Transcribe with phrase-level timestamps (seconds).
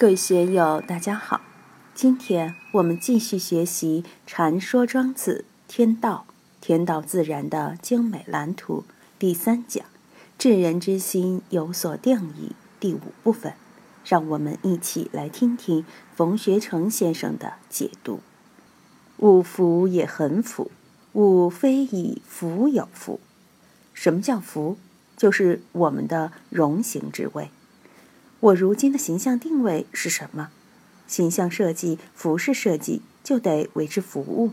[0.00, 1.42] 各位学友，大家好。
[1.94, 6.24] 今天我们继续学习《禅说庄子天道
[6.58, 8.86] 天道自然的精美蓝图》
[9.18, 9.84] 第三讲
[10.38, 13.52] “治人之心有所定义”第五部分。
[14.06, 15.84] 让我们一起来听听
[16.16, 18.20] 冯学成先生的解读
[19.20, 20.70] ：“吾福也很福，
[21.12, 23.20] 吾非以福有福。
[23.92, 24.78] 什么叫福？
[25.18, 27.50] 就是我们的容形之位。”
[28.40, 30.48] 我如今的形象定位是什么？
[31.06, 34.52] 形象设计、服饰设计就得为之服务。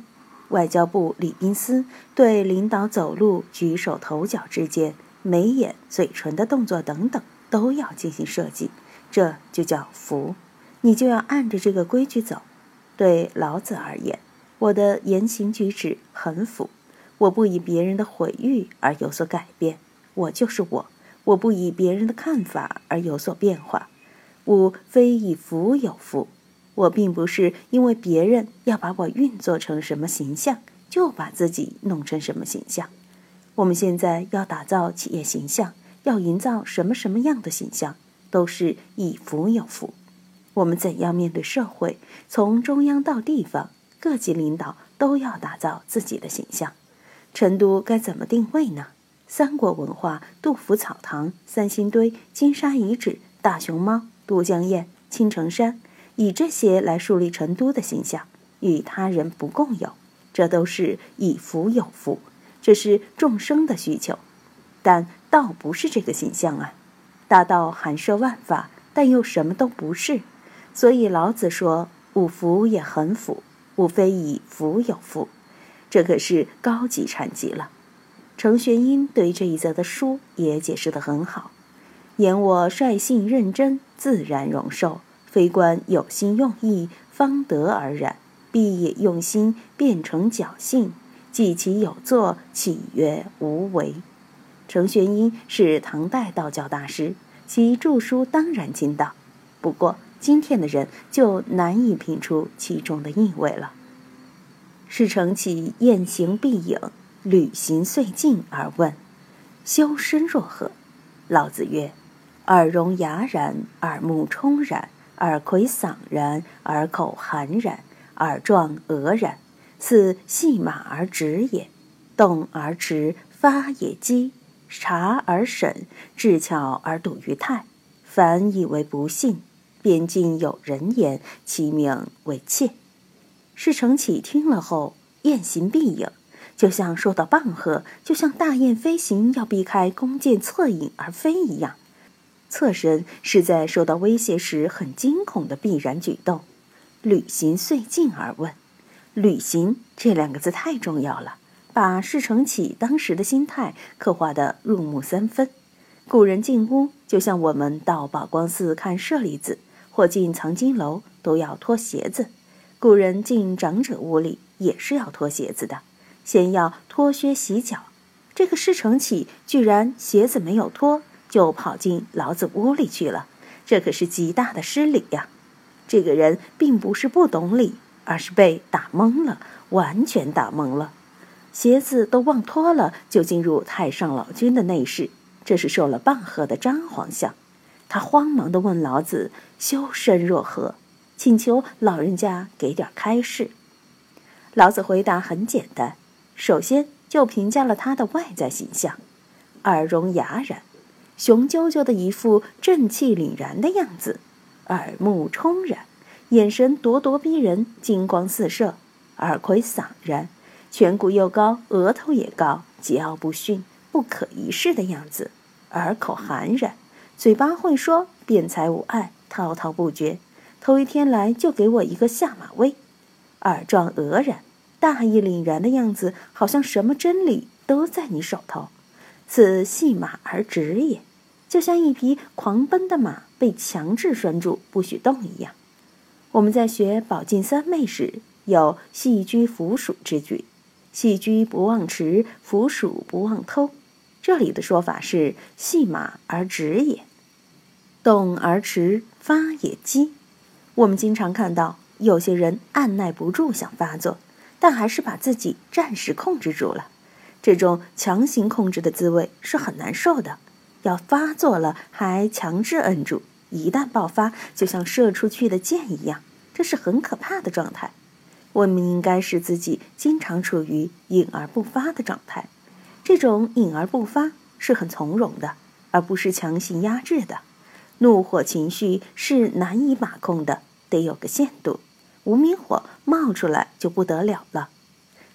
[0.50, 8.70] 外交部礼宾司对领导走路、举手投脚之间、眉眼、嘴唇的动作等等都要进行设计，
[9.10, 10.36] 这就叫服。
[10.82, 12.42] 你就要按着这个规矩走。
[12.96, 14.20] 对老子而言，
[14.60, 16.70] 我的言行举止很服，
[17.20, 19.78] 我不以别人的毁誉而有所改变，
[20.14, 20.86] 我就是我。
[21.28, 23.90] 我不以别人的看法而有所变化，
[24.46, 26.30] 吾非以福有福。
[26.76, 32.88] 我并不是因为别人要把我运作成什么形象，就把自己弄成什么形象。
[33.56, 37.96] 我们现在要打造企业形象，要营造什么什么样的形象，
[38.30, 39.94] 都是以福有福。
[40.54, 41.98] 我们怎样面对社会，
[42.30, 46.72] 从中央到地方，各级领导都要打造自己的形象。
[47.34, 48.88] 成都该怎么定位呢？
[49.28, 55.80] 三国文化、杜甫草堂、三星堆、金沙遗址、大熊猫、都江堰、青城山，
[56.16, 58.26] 以这些来树立成都的形象，
[58.62, 59.92] 与他人不共有，
[60.34, 62.20] 这都是以福有福，
[62.62, 64.18] 这是众生的需求。
[64.82, 66.74] 但道不是这个形象啊，
[67.28, 70.22] 大道含摄万法，但又什么都不是。
[70.74, 73.44] 所以老子说：“五福也很福，
[73.76, 75.28] 吾非以福有福。”
[75.90, 77.70] 这可是高级禅机了。
[78.38, 81.50] 程玄英对这一则的书也解释得很好
[82.18, 88.18] ：“言我率性认真，自然容受；非观有心用意，方得而然。
[88.52, 90.94] 必也用心，变成侥幸。
[91.32, 93.96] 既其有作，岂曰无为？”
[94.70, 97.16] 程玄英是唐代道教大师，
[97.48, 99.14] 其著书当然精道。
[99.62, 103.72] 不过今天的人就难以品出其中的意味了。
[104.88, 106.80] 是承启雁行必影。
[107.28, 108.94] 履行遂尽而问
[109.66, 110.72] ：“修身若何？”
[111.28, 111.92] 老子曰
[112.48, 117.84] ：“耳聋哑然，耳目充然，耳魁嗓然，耳口含然，
[118.16, 119.40] 耳壮额然，
[119.78, 121.70] 似系马而直也。
[122.16, 124.32] 动而驰，发也机，
[124.70, 125.86] 察而审，
[126.16, 127.66] 智巧而笃于泰。
[128.06, 129.42] 凡以为不信，
[129.82, 132.72] 边境有人言，其名为窃。”
[133.54, 136.10] 是承启听了后，宴行必影。
[136.58, 141.76] 就像受到棒喝，就像大雁飞行要避开弓箭侧影而飞一样，
[142.50, 146.42] 侧身是在受到威胁时很惊恐的必然举动。
[147.04, 148.52] 旅行遂进而问，
[149.14, 151.36] 旅行这两个字太重要了，
[151.74, 155.50] 把释承启当时的心态刻画得入木三分。
[156.08, 159.60] 古人进屋，就像我们到宝光寺看舍利子
[159.92, 162.30] 或进藏经楼都要脱鞋子，
[162.80, 165.82] 古人进长者屋里也是要脱鞋子的。
[166.28, 167.84] 先要脱靴洗脚，
[168.36, 173.28] 这个施承启居然鞋子没有脱，就跑进老子屋里去了，
[173.66, 175.30] 这可是极大的失礼呀！
[175.88, 179.40] 这个人并不是不懂礼，而是被打懵了，
[179.70, 180.92] 完全打懵了，
[181.54, 185.10] 鞋子都忘脱了，就进入太上老君的内室，
[185.46, 187.34] 这是受了棒喝的张皇相。
[187.88, 190.76] 他慌忙地问老子：“修身若何？”
[191.16, 193.52] 请求老人家给点开示。
[194.54, 195.96] 老子回答很简单。
[196.38, 199.00] 首先就评价了他的外在形象，
[199.64, 200.62] 耳聋哑然，
[201.18, 204.20] 雄赳赳的一副正气凛然的样子；
[204.68, 205.80] 耳目充然，
[206.30, 208.76] 眼神咄咄逼人，金光四射；
[209.18, 210.30] 耳魁嗓然，
[210.72, 215.32] 颧骨又高，额头也高，桀骜不驯，不可一世的样子；
[215.72, 216.76] 耳口含然，
[217.18, 220.20] 嘴巴会说，辩才无碍，滔滔不绝。
[220.62, 222.76] 头一天来就给我一个下马威；
[223.42, 224.42] 耳壮额然。
[224.80, 228.70] 大义凛然的样子，好像什么真理都在你手头。
[229.28, 231.02] 此系马而止也，
[231.50, 235.54] 就像一匹狂奔的马被强制拴住，不许动一样。
[236.32, 240.46] 我们在学宝镜三昧时，有戏居伏鼠之句
[240.94, 243.72] ：“戏居不忘驰，伏鼠不忘偷。”
[244.22, 247.04] 这里的说法是系马而止也，
[248.04, 250.14] 动而驰，发也激。
[250.76, 254.18] 我们经常看到有些人按耐不住想发作。
[254.60, 256.88] 但还是把自己暂时控制住了，
[257.42, 260.38] 这种强行控制的滋味是很难受的。
[260.84, 266.22] 要发作了还强制摁住，一旦爆发，就像射出去的箭一样，
[266.54, 267.92] 这是很可怕的状态。
[268.54, 272.48] 我们应该使自己经常处于隐而不发的状态，
[273.04, 275.54] 这种隐而不发是很从容的，
[275.92, 277.40] 而不是强行压制的。
[278.00, 281.80] 怒火情绪是难以把控的，得有个限度。
[282.28, 284.68] 无名火冒出来就不得了了。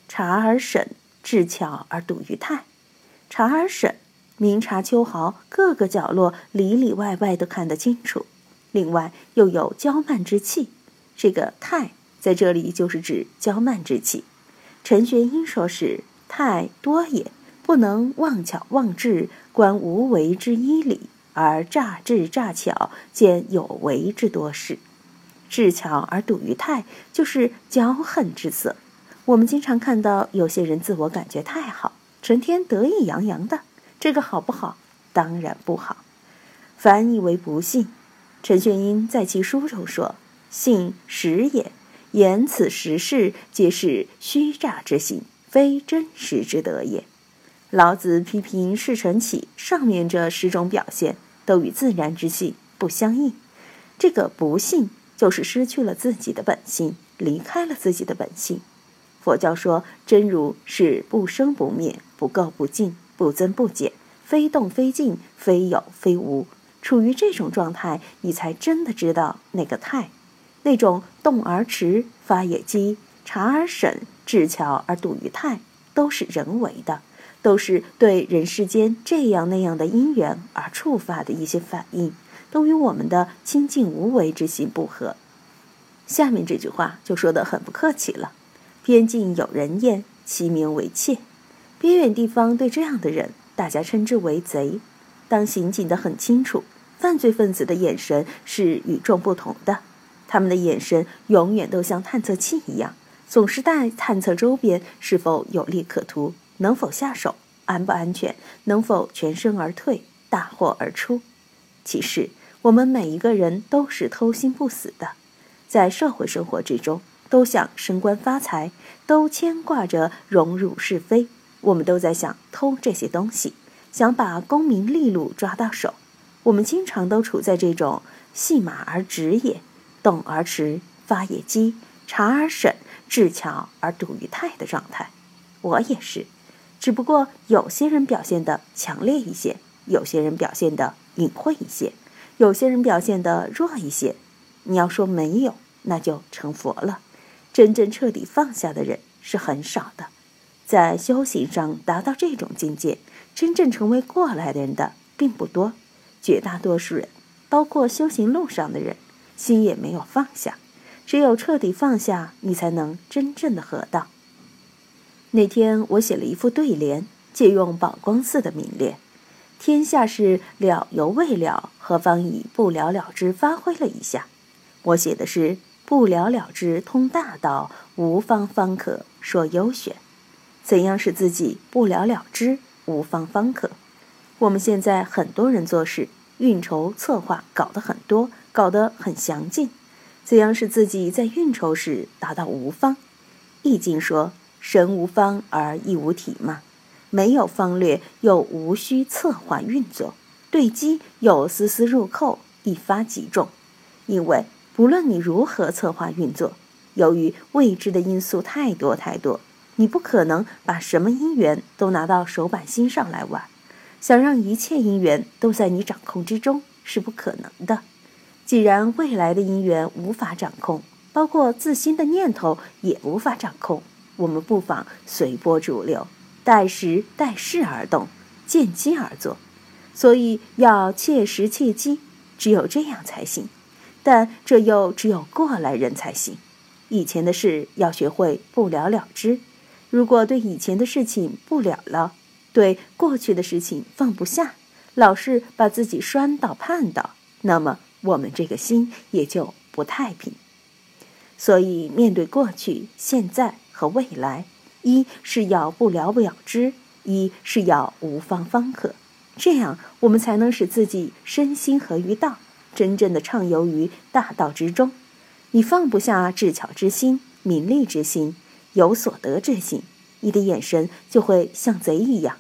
[0.09, 0.91] 察而审，
[1.23, 2.65] 智巧而笃于态。
[3.31, 3.97] 察而审，
[4.37, 8.27] 明察秋毫，各个角落里里外外都看得清楚。
[8.73, 10.69] 另外又有娇慢之气，
[11.17, 11.93] 这个态。
[12.21, 14.25] 在这里就是指娇慢之气。
[14.85, 24.79] 陈玄英说是太多也，不能忘巧忘智，观无为之一理，而诈智诈巧，见有为之多事。
[25.53, 28.75] 智巧而笃于态，就是骄横之色。
[29.27, 33.61] 我们经常看到有些人自我感觉太好，成天得意洋洋的，
[34.01, 34.79] 这个好不好？
[35.13, 35.99] 当然不好。
[36.79, 37.87] 翻译为不信。
[38.43, 40.15] 陈玄英在其书中说
[40.51, 41.71] ：“信实也。”
[42.13, 47.05] 言此实事，皆是虚诈之信，非真实之德也。
[47.71, 53.35] 老子批评世成起上面这十种表现，都与自然之性不相应。
[53.99, 58.61] 这个不信，就是失去了自己的本性，离开了自己的本性。
[59.21, 63.93] 佛教说真如是不生不灭，不垢不净，不增不减，
[64.25, 66.47] 非动非静，非有非无。
[66.81, 70.11] 处于这种状态，你才真的知道那个态。
[70.65, 75.61] 那种动而迟，发也急，察而审，智巧而笃于态，
[75.95, 77.03] 都是人为的，
[77.41, 82.13] 都是对人世间这样那样的因缘而触发的一些反应，
[82.53, 85.17] 都与我们的清净无为之心不合。
[86.07, 88.33] 下面这句话就说得很不客气了
[88.85, 91.19] ：“边境有人厌，其名为窃。”
[91.81, 94.79] 边远地方对这样的人，大家称之为贼。
[95.29, 96.63] 当刑警的很清楚，
[96.99, 99.79] 犯罪分子的眼神是与众不同的。
[100.29, 102.95] 他们的眼神永远都像探测器一样，
[103.29, 107.35] 总是在探测周边是否有利可图，能否下手，
[107.65, 111.23] 安不安全，能否全身而退，大获而出。
[111.85, 112.31] 其实，
[112.63, 115.11] 我们每一个人都是偷心不死的，
[115.67, 118.71] 在社会生活之中，都想升官发财，
[119.05, 121.27] 都牵挂着荣辱是非。
[121.63, 123.55] 我们都在想偷这些东西，
[123.91, 125.95] 想把功名利禄抓到手。
[126.45, 129.61] 我们经常都处在这种戏马而直也。
[130.01, 131.75] 动而迟，发也急，
[132.07, 132.77] 察而审，
[133.09, 135.11] 智巧而笃于态的状态。
[135.63, 136.27] 我也是，
[136.79, 139.57] 只不过有些人表现的强烈一些，
[139.87, 141.93] 有些人表现的隐晦一些，
[142.43, 144.17] 有些人表现的弱一些。
[144.65, 146.99] 你要说没有，那就成佛了。
[147.53, 150.07] 真正彻底放下的人是很少的，
[150.67, 152.99] 在修行上达到这种境界，
[153.33, 155.73] 真正成为过来人的并不多。
[156.21, 157.07] 绝大多数人，
[157.49, 158.97] 包括修行路上的人。
[159.37, 160.59] 心也没有放下，
[161.07, 164.09] 只有彻底放下，你才能真正的合道。
[165.31, 168.97] 那天我写了一副对联，借用宝光寺的名联
[169.63, 174.27] ：“天下事了犹未了，何妨以不了了之发挥了一下。”
[174.83, 175.57] 我写的是
[175.87, 179.95] “不了了之通大道，无方方可说优选”。
[180.65, 183.71] 怎样使自己不了了之，无方方可？
[184.41, 188.31] 我们现在很多人做事，运筹策划搞得很多。
[188.51, 189.71] 搞得很详尽，
[190.27, 192.97] 怎样使自己在运筹时达到无方？
[193.63, 196.61] 易经说：“神无方而亦无体嘛。”
[197.15, 200.15] 没有方略，又无需策划运作，
[200.51, 203.49] 对机又丝丝入扣，一发即中。
[204.07, 206.53] 因为不论你如何策划运作，
[206.95, 209.41] 由于未知的因素太多太多，
[209.77, 213.45] 你不可能把什么因缘都拿到手板心上来玩。
[214.01, 217.81] 想让一切因缘都在你掌控之中是不可能的。
[218.47, 223.83] 既然未来的因缘无法掌控，包括自心的念头也无法掌控，
[224.17, 226.07] 我们不妨随波逐流，
[226.45, 228.09] 待时待势而动，
[228.47, 229.37] 见机而作。
[229.95, 232.01] 所以要切实切机，
[232.39, 233.49] 只有这样才行。
[234.03, 236.37] 但这又只有过来人才行。
[236.89, 239.41] 以前的事要学会不了了之。
[239.91, 242.13] 如果对以前的事情不了了，
[242.53, 244.55] 对过去的事情放不下，
[244.95, 247.11] 老是把自己拴到绊倒，
[247.43, 247.79] 那么。
[248.05, 250.33] 我们这个心也就不太平，
[251.39, 254.45] 所以面对过去、现在和未来，
[254.83, 256.73] 一是要不了不了之，
[257.05, 258.95] 一是要无方方可，
[259.37, 262.39] 这样我们才能使自己身心合于道，
[262.75, 264.93] 真正的畅游于大道之中。
[265.53, 268.37] 你放不下智巧之心、名利之心、
[268.73, 269.83] 有所得之心，
[270.21, 272.37] 你的眼神就会像贼一样。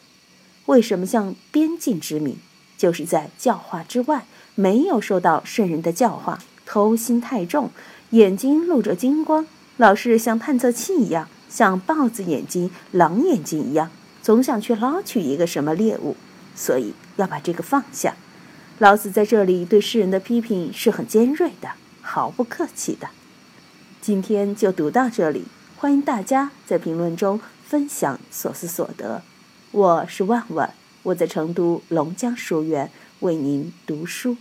[0.66, 2.36] 为什么像边境之民，
[2.78, 4.24] 就是在教化之外。
[4.54, 7.70] 没有受到圣人的教化，偷心太重，
[8.10, 9.46] 眼睛露着金光，
[9.78, 13.90] 老是像探测器一样，像豹子眼睛、狼眼睛一样，
[14.22, 16.16] 总想去捞取一个什么猎物，
[16.56, 18.16] 所以要把这个放下。
[18.78, 23.10] 老子在这里对世人的批评是很尖锐的，毫不客气的。
[24.00, 25.44] 今天就读到这里，
[25.76, 29.22] 欢迎大家在评论中分享所思所得。
[29.72, 32.90] 我是万万，我在成都龙江书院
[33.20, 34.38] 为您读书。